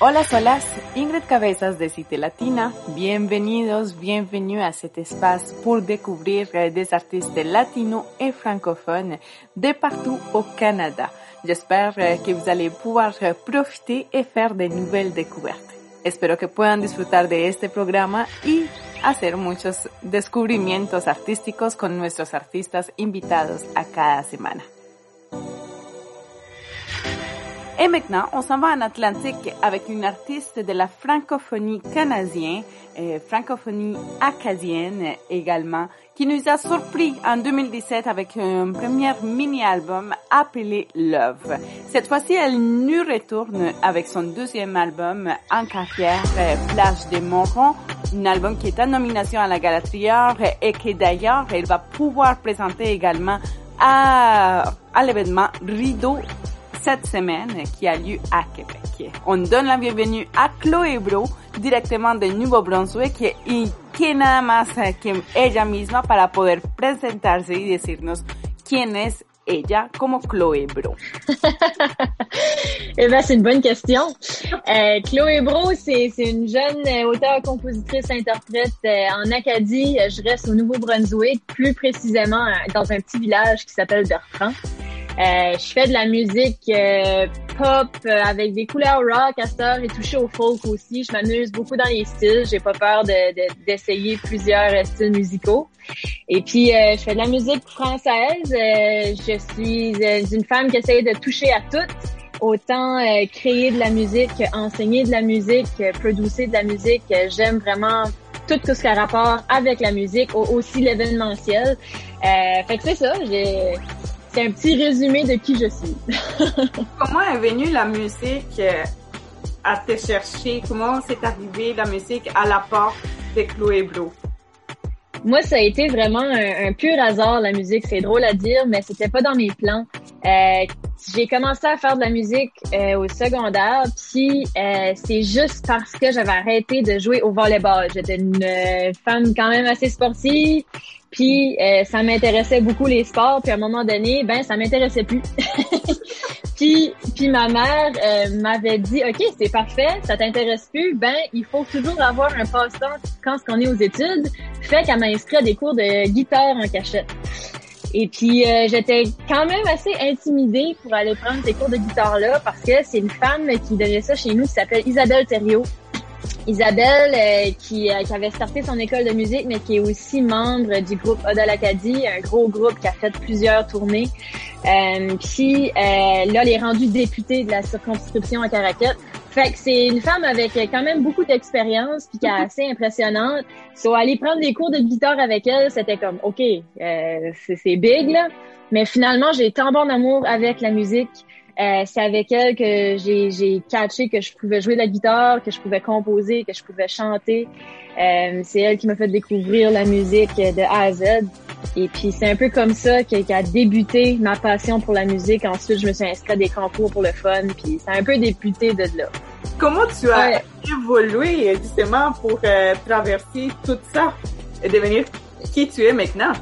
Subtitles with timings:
[0.00, 0.58] Hola, hola,
[0.96, 2.72] Ingrid Cabezas de Cité Latina.
[2.88, 9.18] Bienvenidos, bienvenue à cet espace pour découvrir des artistes latinos et francophones
[9.54, 11.12] de partout au Canada.
[11.44, 13.14] J'espère que vous allez pouvoir
[13.46, 15.74] profiter et faire de nouvelles découvertes.
[16.02, 18.66] Espero que puedan disfrutar de este programa y
[19.04, 24.64] hacer muchos descubrimientos artísticos con nuestros artistas invitados a cada semana.
[27.84, 32.62] Et maintenant, on s'en va en Atlantique avec une artiste de la francophonie canadienne,
[32.98, 40.88] euh, francophonie acadienne également, qui nous a surpris en 2017 avec un premier mini-album appelé
[40.94, 41.58] Love.
[41.90, 47.74] Cette fois-ci, elle nous retourne avec son deuxième album en carrière, euh, Plage de Moron,
[48.16, 52.38] un album qui est en nomination à la Galatrière et que d'ailleurs, elle va pouvoir
[52.38, 53.40] présenter également
[53.78, 54.64] à
[55.04, 56.16] l'événement Rideau
[56.84, 59.10] cette semaine qui a lieu à Québec.
[59.24, 61.24] On donne la bienvenue a Chloé Bro,
[61.58, 64.68] directement de Nuevo-Brunswick, y que nada más
[65.00, 68.22] que ella misma para poder presentarse y decirnos
[68.68, 70.94] quién es ella como Chloé Bro?
[72.98, 74.02] eh ben, c'est une bonne question.
[74.68, 79.96] Euh, Chloé Bro, c'est une jeune euh, auteure, compositrice, interprète euh, en Acadie.
[80.10, 84.52] Je reste au Nouveau-Brunswick, plus précisément euh, dans un petit village qui s'appelle Bertrand.
[85.18, 89.84] Euh, je fais de la musique euh, pop euh, avec des couleurs rock à cette
[89.84, 91.04] et touché au folk aussi.
[91.04, 92.44] Je m'amuse beaucoup dans les styles.
[92.50, 95.68] J'ai pas peur d'essayer de, plusieurs styles musicaux.
[96.28, 98.42] Et puis, je fais de la musique française.
[98.48, 101.94] je suis une femme qui essaye de toucher à tout.
[102.40, 102.98] Autant
[103.32, 105.66] créer de la musique, enseigner de la musique,
[106.00, 107.02] producer de la musique.
[107.28, 108.04] J'aime vraiment
[108.48, 111.76] tout ce qui a rapport avec la musique, aussi l'événementiel.
[112.22, 113.12] fait que c'est ça.
[114.34, 115.94] C'est un petit résumé de qui je suis.
[116.98, 118.82] Comment est venue la musique euh,
[119.62, 120.60] à te chercher?
[120.66, 122.96] Comment c'est arrivé la musique à la porte
[123.36, 124.12] de Chloé Bro?
[125.24, 127.86] Moi, ça a été vraiment un, pur hasard, la musique.
[127.88, 129.86] C'est drôle à dire, mais c'était pas dans mes plans.
[130.26, 130.66] Euh,
[131.14, 134.44] j'ai commencé à faire de la musique euh, au secondaire, puis
[134.96, 137.88] c'est juste parce que j'avais arrêté de jouer au volleyball.
[137.94, 138.44] J'étais une
[139.04, 140.64] femme quand même assez sportive,
[141.14, 145.04] puis euh, ça m'intéressait beaucoup les sports, puis à un moment donné, ben ça m'intéressait
[145.04, 145.22] plus.
[146.56, 151.44] puis puis ma mère euh, m'avait dit OK, c'est parfait, ça t'intéresse plus, ben il
[151.44, 154.28] faut toujours avoir un passe-temps quand on est aux études.
[154.62, 157.06] Fait qu'elle m'a inscrit à des cours de guitare en cachette.
[157.96, 162.18] Et puis euh, j'étais quand même assez intimidée pour aller prendre ces cours de guitare
[162.18, 165.62] là parce que c'est une femme qui donnait ça chez nous qui s'appelle Isabelle Thériault.
[166.46, 170.20] Isabelle, euh, qui, euh, qui, avait starté son école de musique, mais qui est aussi
[170.20, 174.06] membre du groupe Oda l'Acadie, un gros groupe qui a fait plusieurs tournées.
[174.64, 178.94] Euh, puis euh, là, elle est rendue députée de la circonscription à Caracat.
[179.30, 183.44] Fait que c'est une femme avec quand même beaucoup d'expérience, puis qui est assez impressionnante.
[183.74, 186.40] So, aller prendre des cours de guitare avec elle, c'était comme, OK,
[186.76, 188.28] c'est big, là.
[188.70, 191.10] Mais finalement, j'ai tant bon amour avec la musique
[191.60, 195.42] euh, c'est avec elle que j'ai, j'ai catché que je pouvais jouer de la guitare,
[195.42, 197.46] que je pouvais composer, que je pouvais chanter.
[198.00, 201.04] Euh, c'est elle qui m'a fait découvrir la musique de A à Z.
[201.76, 205.44] Et puis c'est un peu comme ça qu'a débuté ma passion pour la musique.
[205.44, 207.46] Ensuite, je me suis inscrite à des concours pour le fun.
[207.62, 209.06] Puis c'est un peu débuté de là.
[209.58, 214.12] Comment tu as évolué justement pour euh, traverser tout ça
[214.62, 215.04] et devenir
[215.52, 216.32] qui tu es maintenant?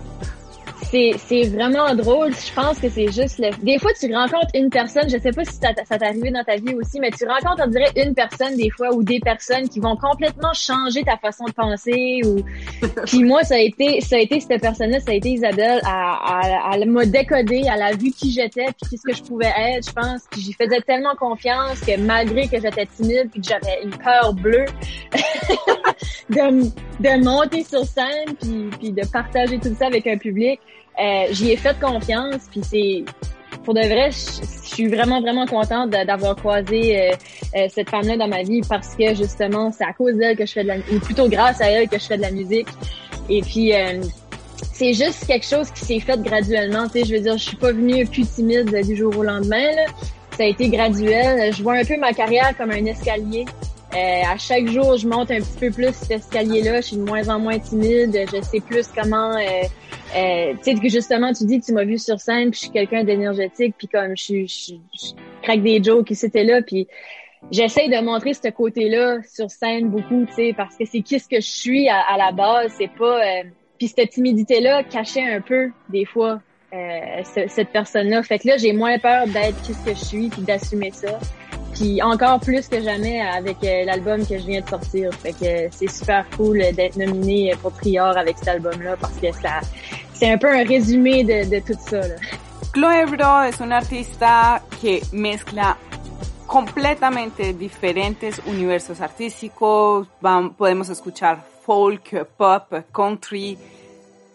[0.82, 2.32] C'est vraiment drôle.
[2.34, 3.50] Je pense que c'est juste le...
[3.62, 6.56] Des fois, tu rencontres une personne, je sais pas si ça t'est arrivé dans ta
[6.56, 9.80] vie aussi, mais tu rencontres, on dirait, une personne des fois ou des personnes qui
[9.80, 12.42] vont complètement changer ta façon de penser ou...
[13.06, 15.80] Puis moi, ça a été, ça a été cette personne-là, ça a été Isabelle.
[15.84, 19.88] Elle, elle, m'a décodé, elle a vu qui j'étais puis ce que je pouvais être,
[19.88, 20.22] je pense.
[20.30, 24.32] Puis j'y faisais tellement confiance que malgré que j'étais timide puis que j'avais une peur
[24.34, 24.66] bleue
[26.30, 26.64] de,
[27.00, 28.34] de monter sur scène
[28.78, 30.60] puis, de partager tout ça avec un public,
[31.00, 33.04] euh, j'y ai fait confiance, puis c'est
[33.64, 34.44] pour de vrai, je,
[34.74, 37.10] suis vraiment vraiment contente d'avoir croisé euh,
[37.54, 40.52] euh, cette femme-là dans ma vie parce que justement, c'est à cause d'elle que je
[40.52, 42.68] fais de la ou plutôt grâce à elle que je fais de la musique.
[43.28, 43.72] Et puis
[44.72, 46.88] c'est juste quelque chose qui s'est fait graduellement.
[46.88, 49.66] Tu sais, je veux dire, je suis pas venue plus timide du jour au lendemain.
[49.76, 49.84] Là.
[50.36, 51.52] ça a été graduel.
[51.52, 53.44] Je vois un peu ma carrière comme un escalier.
[53.94, 56.80] Euh, à chaque jour, je monte un petit peu plus cet escalier-là.
[56.80, 58.26] Je suis de moins en moins timide.
[58.32, 59.36] Je sais plus comment.
[59.36, 59.64] Euh,
[60.16, 62.70] euh, tu sais que justement, tu dis tu m'as vu sur scène, puis je suis
[62.70, 65.12] quelqu'un d'énergétique, puis comme je, je, je,
[65.42, 66.86] craque des jokes qui c'était là, puis
[67.50, 71.28] j'essaie de montrer ce côté-là sur scène beaucoup, tu sais, parce que c'est qui ce
[71.28, 72.72] que je suis à, à la base.
[72.78, 73.20] C'est pas.
[73.20, 73.42] Euh,
[73.78, 76.40] puis cette timidité-là cachait un peu des fois
[76.72, 78.22] euh, cette personne-là.
[78.22, 81.18] Fait que là, j'ai moins peur d'être qui ce que je suis, puis d'assumer ça.
[81.74, 85.12] Puis encore plus que jamais avec euh, l'album que je viens de sortir.
[85.14, 89.60] Fait que c'est super cool d'être nominé pour Trior avec cet album-là parce que ça,
[90.12, 92.00] c'est un peu un résumé de, de tout ça.
[92.00, 92.14] Là.
[92.72, 95.76] Chloe Bro es una artista que mezcla
[96.46, 100.06] completamente diferentes universos artísticos.
[100.56, 103.58] podemos escuchar folk, pop, country,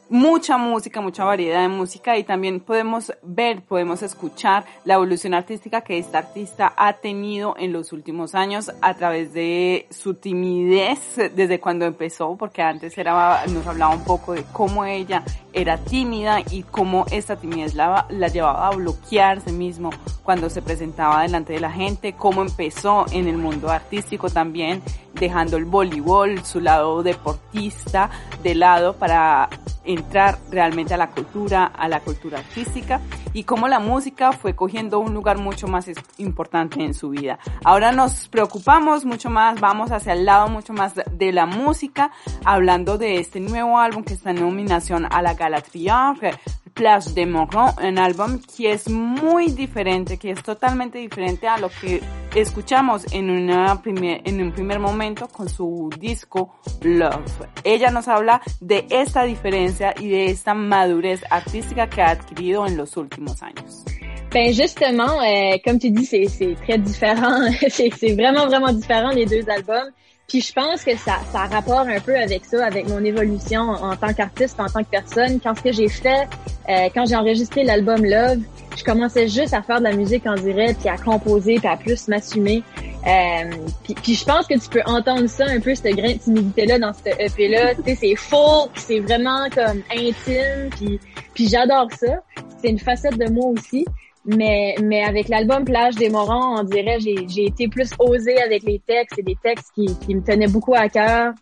[0.10, 5.82] mucha música, mucha variedad de música y también podemos ver, podemos escuchar la evolución artística
[5.82, 11.60] que esta artista ha tenido en los últimos años a través de su timidez desde
[11.60, 15.24] cuando empezó, porque antes era, nos hablaba un poco de cómo ella
[15.58, 19.90] era tímida y cómo esta timidez la, llevaba a bloquearse mismo
[20.24, 24.84] cuando se presentaba delante de la gente, cómo empezó en el mundo artístico también,
[25.14, 28.12] dejando el voleibol, su lado deportista
[28.44, 29.50] de lado para
[29.84, 33.02] entrar realmente a la cultura, a la cultura artística
[33.38, 35.88] y cómo la música fue cogiendo un lugar mucho más
[36.18, 37.38] importante en su vida.
[37.64, 42.10] Ahora nos preocupamos mucho más, vamos hacia el lado mucho más de la música,
[42.44, 46.34] hablando de este nuevo álbum que está en nominación a la Gala Triangle,
[46.78, 51.70] Place de Morgon, un álbum que es muy diferente, que es totalmente diferente a lo
[51.70, 52.02] que
[52.36, 57.48] escuchamos en, una primer, en un primer momento con su disco Love.
[57.64, 62.78] Ella nos habla de esta diferencia y de esta madurez artística que ha adquirido en
[62.78, 63.84] los últimos años.
[64.32, 67.50] Ben justement, euh, comme tu dis, c'est très différent.
[67.70, 69.90] c'est vraiment, vraiment différent les deux albums.
[70.28, 73.96] Puis je pense que ça, ça rapport un peu avec ça, avec mon évolution en,
[73.96, 75.40] tant qu'artiste, en tant que personne.
[75.40, 76.28] Quand ce que j'ai fait,
[76.70, 78.40] euh, quand j'ai enregistré l'album Love,
[78.76, 81.78] je commençais juste à faire de la musique en direct, puis à composer, puis à
[81.78, 82.62] plus m'assumer.
[83.08, 83.50] Euh,
[83.84, 86.78] puis, puis, je pense que tu peux entendre ça un peu, cette grain de timidité-là
[86.78, 87.76] dans cette EP-là.
[87.76, 91.00] Tu sais, c'est faux, c'est vraiment comme intime, puis,
[91.34, 92.22] puis j'adore ça.
[92.62, 93.86] C'est une facette de moi aussi.
[94.26, 98.80] Mais, mais avec l'album Plage des Morons, on dirait j'ai été plus osée avec les
[98.86, 99.14] textes.
[99.16, 101.34] C'est des textes qui, qui me tenaient beaucoup à cœur.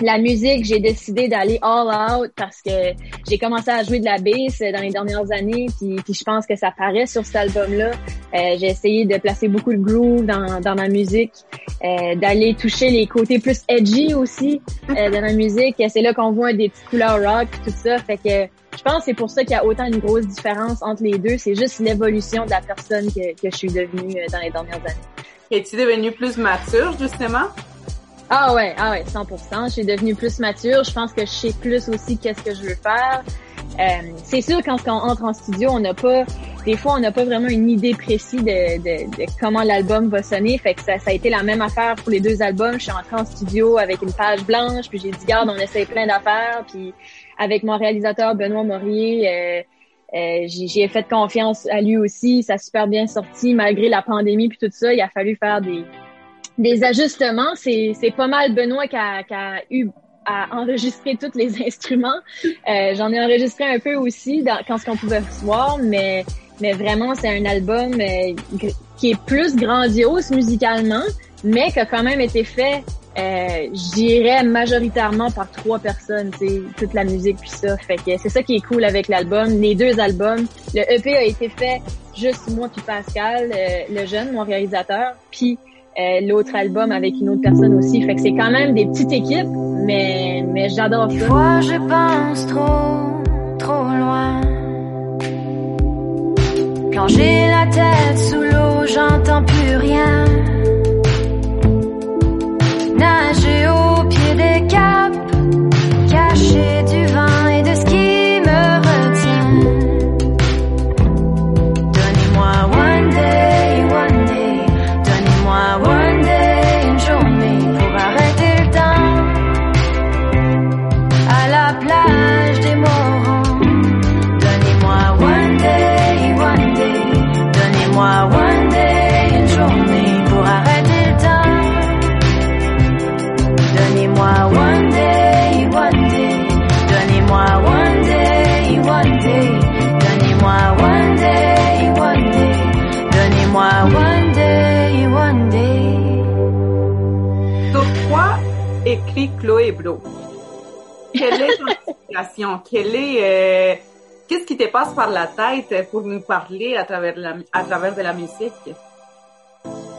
[0.00, 2.70] La musique, j'ai décidé d'aller all out parce que
[3.28, 6.54] j'ai commencé à jouer de la bass dans les dernières années, puis, je pense que
[6.54, 7.90] ça paraît sur cet album-là.
[8.34, 11.32] Euh, j'ai essayé de placer beaucoup de groove dans, dans ma musique,
[11.82, 14.60] euh, d'aller toucher les côtés plus edgy aussi
[14.90, 15.82] euh, de ma musique.
[15.88, 17.98] C'est là qu'on voit des petites couleurs rock, tout ça.
[17.98, 20.82] Fait que je pense que c'est pour ça qu'il y a autant une grosse différence
[20.82, 21.38] entre les deux.
[21.38, 24.76] C'est juste l'évolution de la personne que, que je suis devenue euh, dans les dernières
[24.76, 25.08] années.
[25.50, 27.48] Es-tu devenue plus mature, justement?
[28.30, 29.66] Ah ouais, ah ouais, 100%.
[29.66, 30.84] Je suis devenue plus mature.
[30.84, 33.24] Je pense que je sais plus aussi qu'est-ce que je veux faire.
[33.78, 36.24] Euh, c'est sûr quand on entre en studio, on n'a pas,
[36.66, 40.22] des fois, on n'a pas vraiment une idée précise de, de, de comment l'album va
[40.22, 40.58] sonner.
[40.58, 42.74] Fait que ça, ça, a été la même affaire pour les deux albums.
[42.74, 45.86] Je suis entrée en studio avec une page blanche, puis j'ai dit garde, on essaye
[45.86, 46.92] plein d'affaires, puis
[47.38, 49.28] avec mon réalisateur Benoît Maurier.
[49.28, 49.62] Euh,
[50.14, 54.48] euh, j'ai fait confiance à lui aussi, ça a super bien sorti malgré la pandémie
[54.48, 54.92] puis tout ça.
[54.92, 55.84] Il a fallu faire des,
[56.58, 57.54] des ajustements.
[57.54, 59.88] C'est pas mal Benoît qui a, qui a eu
[60.24, 62.20] à enregistrer tous les instruments.
[62.44, 66.24] Euh, J'en ai enregistré un peu aussi dans, quand ce qu'on pouvait voir, mais
[66.60, 68.34] mais vraiment c'est un album euh,
[68.98, 71.04] qui est plus grandiose musicalement,
[71.44, 72.82] mais qui a quand même été fait
[73.18, 76.30] euh, j'irais majoritairement par trois personnes,
[76.76, 77.76] toute la musique puis ça.
[77.76, 80.46] Fait que c'est ça qui est cool avec l'album, les deux albums.
[80.74, 81.80] Le EP a été fait
[82.16, 85.58] juste moi puis Pascal, euh, le jeune, mon réalisateur, puis
[85.98, 88.02] euh, l'autre album avec une autre personne aussi.
[88.02, 89.48] Fait que c'est quand même des petites équipes,
[89.86, 91.28] mais mais j'adore ça.
[91.28, 94.40] Moi, je pense trop, trop loin.
[96.92, 100.24] Quand j'ai la tête sous l'eau, j'entends plus rien.
[102.96, 105.18] Nager au pied des caps,
[106.10, 107.27] caché du vin
[148.92, 150.00] écrit Chloé Bro?
[151.12, 152.60] Quelle est ton inspiration?
[152.70, 153.74] Quelle est, euh,
[154.28, 157.94] qu'est-ce qui te passe par la tête pour nous parler à travers la, à travers
[157.94, 158.74] de la musique?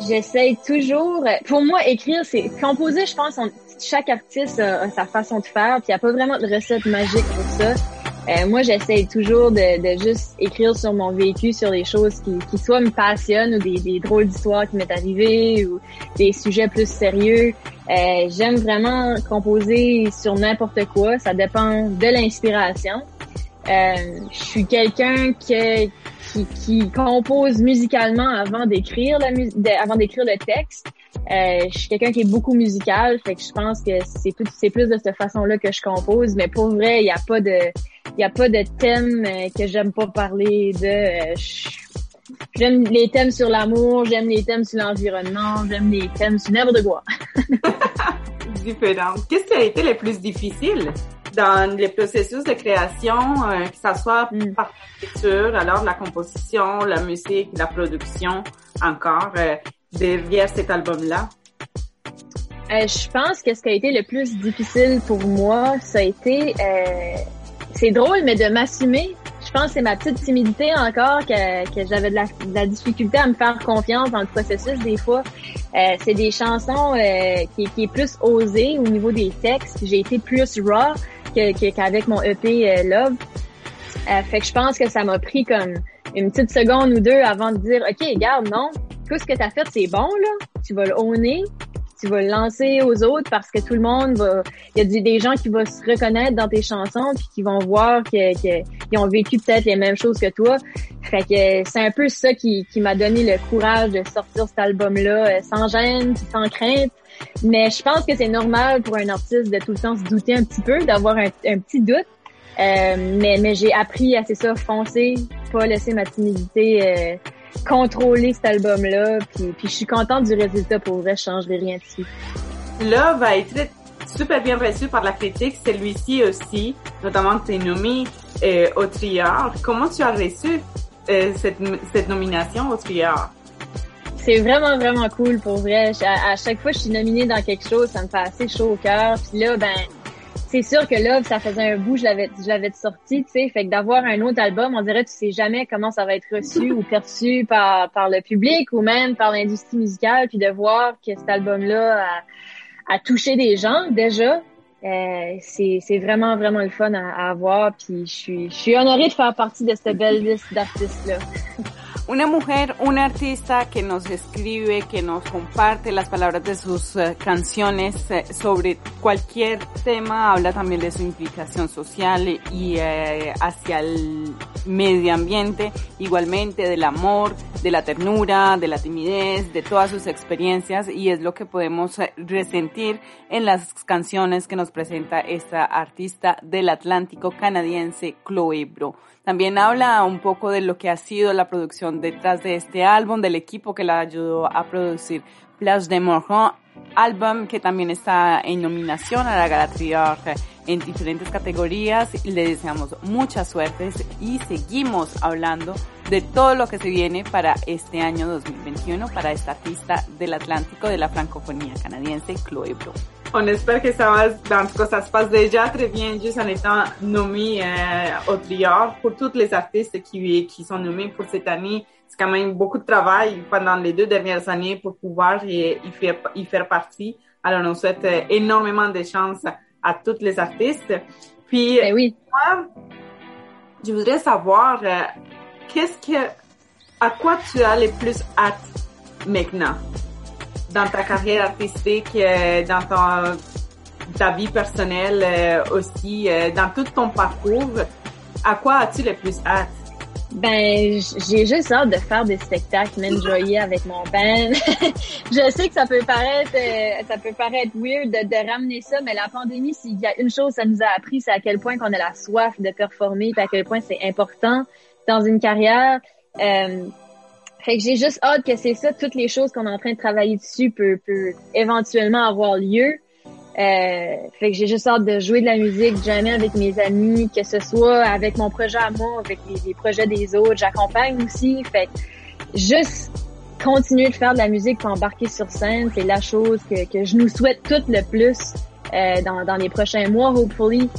[0.07, 1.23] J'essaye toujours.
[1.45, 3.05] Pour moi, écrire, c'est composer.
[3.05, 3.39] Je pense,
[3.79, 5.75] chaque artiste a, sa façon de faire.
[5.77, 7.98] Puis il n'y a pas vraiment de recette magique pour ça.
[8.27, 12.37] Euh, moi, j'essaye toujours de, de, juste écrire sur mon vécu, sur des choses qui,
[12.51, 15.79] qui soit me passionnent ou des, des drôles d'histoires qui m'est arrivé ou
[16.17, 17.53] des sujets plus sérieux.
[17.89, 21.17] Euh, J'aime vraiment composer sur n'importe quoi.
[21.17, 23.01] Ça dépend de l'inspiration.
[23.67, 25.91] Euh, je suis quelqu'un qui,
[26.65, 29.27] qui, compose musicalement avant d'écrire la
[29.81, 30.87] avant d'écrire le texte.
[31.31, 34.45] Euh, je suis quelqu'un qui est beaucoup musical, fait que je pense que c'est plus
[34.55, 36.35] c'est plus de cette façon-là que je compose.
[36.35, 37.59] Mais pour vrai, il n'y a pas de
[38.19, 41.31] il y a pas de thème euh, que j'aime pas parler de.
[41.31, 41.35] Euh,
[42.53, 46.83] j'aime les thèmes sur l'amour, j'aime les thèmes sur l'environnement, j'aime les thèmes sur n'importe
[46.83, 47.01] quoi.
[48.65, 49.13] Différent.
[49.29, 50.91] Qu'est-ce qui a été le plus difficile
[51.33, 54.53] dans les processus de création, euh, que ça soit mm.
[54.53, 58.43] par l'écriture, alors la composition, la musique, la production,
[58.81, 59.31] encore
[59.93, 61.29] derrière cet album-là?
[62.69, 66.53] je pense que ce qui a été le plus difficile pour moi, ça a été
[67.73, 72.09] c'est drôle, mais de m'assumer, je pense que c'est ma petite timidité encore que, j'avais
[72.09, 75.23] de la, difficulté à me faire confiance dans le processus des fois.
[75.75, 79.79] Euh, c'est des chansons euh, qui, qui, est plus osé au niveau des textes.
[79.83, 80.93] J'ai été plus raw
[81.33, 83.15] qu'avec mon EP euh, Love.
[84.09, 85.75] Euh, fait que je pense que ça m'a pris comme
[86.15, 88.69] une petite seconde ou deux avant de dire OK, regarde, non,
[89.07, 90.47] tout ce que tu fait, c'est bon, là.
[90.65, 91.43] Tu vas le honner,
[91.99, 94.41] tu vas le lancer aux autres parce que tout le monde va,
[94.75, 97.59] il y a des gens qui vont se reconnaître dans tes chansons puis qui vont
[97.59, 100.57] voir que, qu'ils ont vécu peut-être les mêmes choses que toi.
[101.01, 104.59] Fait que c'est un peu ça qui, qui m'a donné le courage de sortir cet
[104.59, 106.91] album-là euh, sans gêne, sans crainte.
[107.43, 110.35] Mais je pense que c'est normal pour un artiste de tout le temps se douter
[110.35, 111.29] un petit peu, d'avoir un,
[111.59, 112.05] petit doute.
[112.59, 115.15] Euh, mais mais j'ai appris à c'est ça foncer,
[115.51, 117.15] pas laisser ma timidité euh,
[117.67, 119.19] contrôler cet album-là.
[119.35, 120.79] Puis, puis je suis contente du résultat.
[120.79, 122.07] Pour vrai, je changerai rien dessus.
[122.81, 123.69] Love a été
[124.15, 128.05] super bien reçu par la critique, celui-ci aussi, notamment tes nommé
[128.43, 129.53] euh, au Triard.
[129.61, 130.61] Comment tu as reçu
[131.09, 131.57] euh, cette,
[131.93, 133.31] cette nomination au Triard?
[134.17, 135.91] C'est vraiment, vraiment cool pour vrai.
[136.03, 138.47] À, à, chaque fois que je suis nominée dans quelque chose, ça me fait assez
[138.47, 139.15] chaud au cœur.
[139.29, 139.75] Puis là, ben,
[140.35, 143.49] c'est sûr que là, ça faisait un bout, je l'avais, je l'avais sorti, tu sais,
[143.49, 146.27] fait que d'avoir un autre album, on dirait, tu sais jamais comment ça va être
[146.31, 150.93] reçu ou perçu par, par le public ou même par l'industrie musicale, puis de voir
[151.05, 154.41] que cet album-là a, a touché des gens déjà,
[154.83, 159.09] euh, c'est, vraiment, vraiment le fun à, à avoir, puis je suis, je suis honorée
[159.09, 161.17] de faire partie de cette belle liste d'artistes-là.
[162.09, 167.15] Una mujer, una artista que nos escribe, que nos comparte las palabras de sus uh,
[167.15, 174.33] canciones eh, sobre cualquier tema, habla también de su implicación social y eh, hacia el
[174.65, 180.87] medio ambiente, igualmente del amor, de la ternura, de la timidez, de todas sus experiencias
[180.89, 186.69] y es lo que podemos resentir en las canciones que nos presenta esta artista del
[186.69, 188.95] Atlántico canadiense Chloe Bro.
[189.23, 193.21] También habla un poco de lo que ha sido la producción detrás de este álbum,
[193.21, 195.23] del equipo que la ayudó a producir
[195.59, 196.51] Place de Morgon,
[196.95, 200.17] álbum que también está en nominación a la Galatriar
[200.69, 202.09] en diferentes categorías.
[202.23, 203.89] Le deseamos mucha suerte
[204.21, 205.73] y seguimos hablando
[206.09, 210.87] de todo lo que se viene para este año 2021 para esta artista del Atlántico
[210.87, 212.93] de la francofonía canadiense, Bro.
[213.33, 214.25] On espère que ça va,
[214.61, 218.37] en tout cas, ça se passe déjà très bien juste en étant nommé euh, au
[218.37, 218.95] triard.
[219.01, 222.79] Pour tous les artistes qui, qui sont nommés pour cette année, c'est quand même beaucoup
[222.79, 227.17] de travail pendant les deux dernières années pour pouvoir y, y, faire, y faire partie.
[227.43, 229.43] Alors, on souhaite euh, énormément de chance
[229.83, 230.93] à tous les artistes.
[231.47, 232.15] Puis, oui.
[232.31, 232.67] moi,
[233.85, 235.01] je voudrais savoir, euh,
[235.67, 236.27] qu'est-ce que,
[236.99, 238.59] à quoi tu as le plus hâte
[239.27, 239.75] maintenant?
[240.71, 243.35] dans ta carrière artistique, euh, dans ton,
[244.15, 247.71] ta vie personnelle euh, aussi, dans tout ton parcours,
[248.43, 249.67] à quoi as-tu le plus hâte?
[250.31, 254.51] Ben, j'ai juste hâte de faire des spectacles, m'enjoyer avec mon band.
[255.31, 256.51] je sais que ça peut paraître,
[257.07, 260.29] ça peut paraître weird de, de, ramener ça, mais la pandémie, s'il y a une
[260.29, 263.31] chose, ça nous a appris, c'est à quel point qu'on a la soif de performer,
[263.31, 264.65] puis à quel point c'est important
[265.07, 265.99] dans une carrière.
[266.39, 266.85] Euh,
[267.65, 269.93] fait que j'ai juste hâte que c'est ça, toutes les choses qu'on est en train
[269.93, 272.99] de travailler dessus peut, peut éventuellement avoir lieu.
[273.59, 277.29] Euh, fait que j'ai juste hâte de jouer de la musique, jamais avec mes amis,
[277.29, 280.55] que ce soit avec mon projet à moi, avec les, projets des autres.
[280.57, 281.61] J'accompagne aussi.
[281.65, 281.89] Fait
[282.55, 283.11] juste
[283.61, 287.03] continuer de faire de la musique pour embarquer sur scène, c'est la chose que, que
[287.03, 288.53] je nous souhaite toutes le plus.
[288.93, 290.89] euh, dans, dans les prochains mois, hopefully.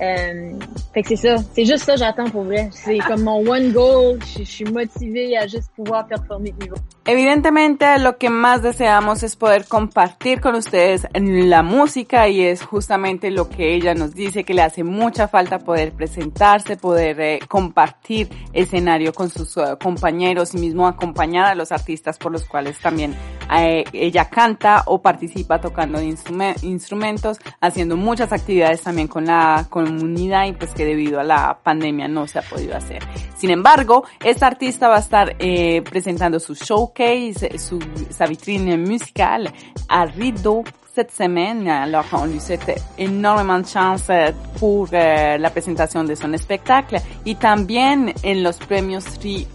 [0.00, 0.52] Euh,
[0.94, 1.36] fait que c'est ça.
[1.54, 2.68] C'est juste ça j'attends pour vrai.
[2.72, 4.18] C'est comme mon one goal.
[4.38, 6.76] Je, suis motivée a juste pouvoir performer niveau.
[7.10, 13.32] Evidentemente lo que más deseamos es poder compartir con ustedes la música y es justamente
[13.32, 18.28] lo que ella nos dice que le hace mucha falta poder presentarse, poder eh, compartir
[18.52, 23.16] escenario con sus uh, compañeros y mismo acompañar a los artistas por los cuales también
[23.58, 30.52] eh, ella canta o participa tocando instrumentos, haciendo muchas actividades también con la comunidad y
[30.52, 33.02] pues que debido a la pandemia no se ha podido hacer.
[33.36, 36.54] Sin embargo, esta artista va a estar eh, presentando su
[37.00, 37.78] showcase, su,
[38.10, 39.50] sa vitrine musicale
[39.88, 41.68] à Rideau cette semaine.
[41.68, 47.00] Alors, on lui souhaite énormément de chance euh, pour euh, la presentación de son spectacle
[47.24, 49.04] y también en los premios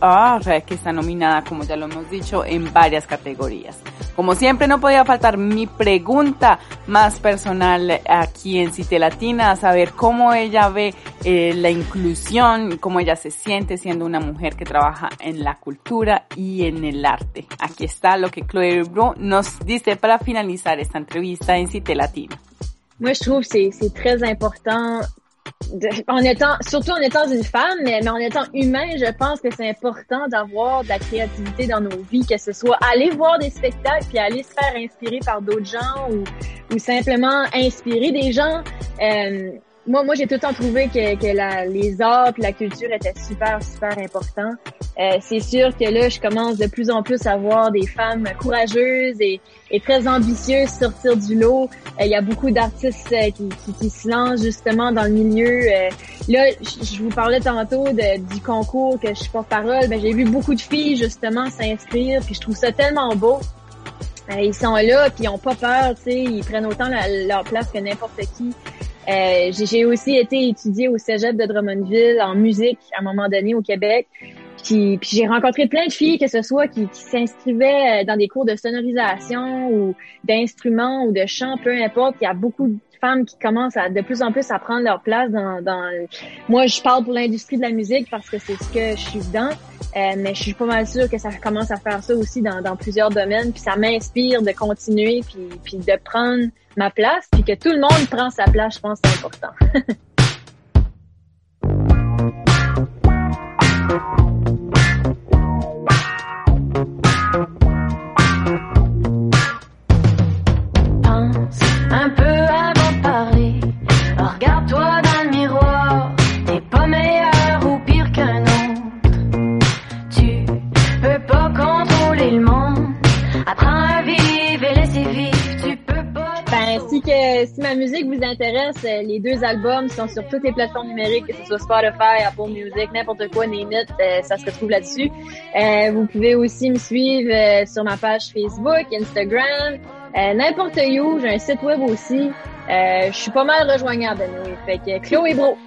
[0.01, 3.77] Or, que está nominada, como ya lo hemos dicho, en varias categorías.
[4.15, 9.92] Como siempre, no podía faltar mi pregunta más personal aquí en Cite Latina, a saber
[9.92, 15.10] cómo ella ve eh, la inclusión, cómo ella se siente siendo una mujer que trabaja
[15.20, 17.48] en la cultura y en el arte.
[17.60, 22.36] Aquí está lo que Chloé Bro nos dice para finalizar esta entrevista en Cité Latina.
[23.00, 25.01] Moi, je trouve que c'est très important
[26.08, 29.70] en étant, surtout en étant une femme, mais, en étant humain, je pense que c'est
[29.70, 34.05] important d'avoir de la créativité dans nos vies, que ce soit aller voir des spectacles
[34.10, 36.24] puis aller se faire inspirer par d'autres gens ou,
[36.74, 38.63] ou simplement inspirer des gens.
[39.01, 39.51] Euh,
[39.88, 42.92] moi, moi, j'ai tout le temps trouvé que, que la, les arts et la culture
[42.92, 44.54] étaient super, super importants.
[44.98, 48.27] Euh, c'est sûr que là, je commence de plus en plus à voir des femmes
[48.39, 49.39] courageuses et,
[49.70, 51.70] et très ambitieuses sortir du lot.
[52.00, 55.10] Euh, il y a beaucoup d'artistes euh, qui, qui, qui, se lancent justement dans le
[55.10, 55.68] milieu.
[55.68, 55.89] Euh,
[56.30, 59.88] là, je vous parlais tantôt du concours que je suis porte-parole.
[59.88, 63.39] Ben, j'ai vu beaucoup de filles justement s'inscrire, puis je trouve ça tellement beau.
[64.38, 66.89] ils sont là, puis ils ont pas peur, tu sais, ils prennent autant
[67.27, 68.51] leur place que n'importe qui.
[69.07, 73.53] Euh, j'ai aussi été étudier au cégep de Drummondville en musique à un moment donné
[73.53, 74.07] au Québec.
[74.66, 78.28] Puis, puis j'ai rencontré plein de filles, que ce soit qui, qui s'inscrivaient dans des
[78.28, 82.16] cours de sonorisation ou d'instruments ou de chant, peu importe.
[82.20, 84.84] Il y a beaucoup de femmes qui commencent à de plus en plus à prendre
[84.84, 86.08] leur place dans, dans...
[86.50, 89.20] moi je parle pour l'industrie de la musique parce que c'est ce que je suis
[89.20, 92.42] dedans euh, mais je suis pas mal sûre que ça commence à faire ça aussi
[92.42, 96.46] dans, dans plusieurs domaines puis ça m'inspire de continuer puis, puis de prendre
[96.78, 99.51] ma place puis que tout le monde prend sa place je pense c'est important
[128.84, 132.50] euh, les deux albums sont sur toutes les plateformes numériques, que ce soit Spotify, Apple
[132.50, 135.10] Music, n'importe quoi, Name euh, ça se retrouve là-dessus.
[135.56, 137.32] Euh, vous pouvez aussi me suivre
[137.68, 139.80] sur ma page Facebook, Instagram,
[140.16, 141.20] n'importe où.
[141.20, 142.32] J'ai un site web aussi.
[142.68, 144.58] je suis pas mal rejoignable, anyway.
[144.66, 145.58] Fait que Chloé Bro.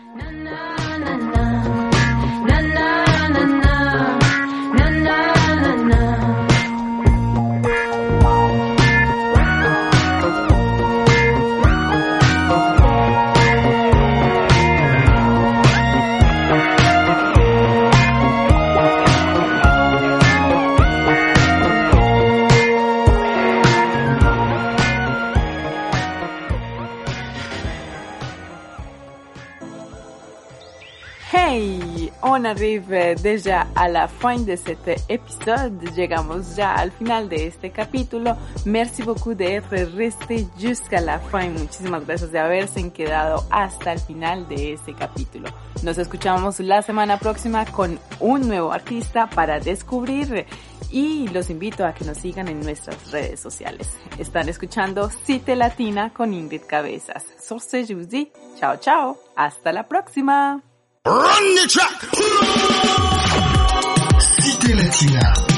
[32.22, 35.82] On arrive déjà à la fin de cet épisode.
[35.94, 38.32] Llegamos ya al final de este capítulo.
[38.66, 41.50] Merci beaucoup d'être resté jusqu'à la fin.
[41.50, 45.48] Muchísimas gracias de haberse quedado hasta el final de este capítulo.
[45.82, 50.46] Nos escuchamos la semana próxima con un nuevo artista para descubrir
[50.90, 53.90] y los invito a que nos sigan en nuestras redes sociales.
[54.18, 57.24] Están escuchando Cite Latina con Ingrid Cabezas.
[57.40, 58.32] Source Juicy.
[58.58, 59.18] Chao, chao.
[59.36, 60.62] Hasta la próxima.
[61.06, 62.00] Run the track.
[64.42, 65.57] Cité Latina.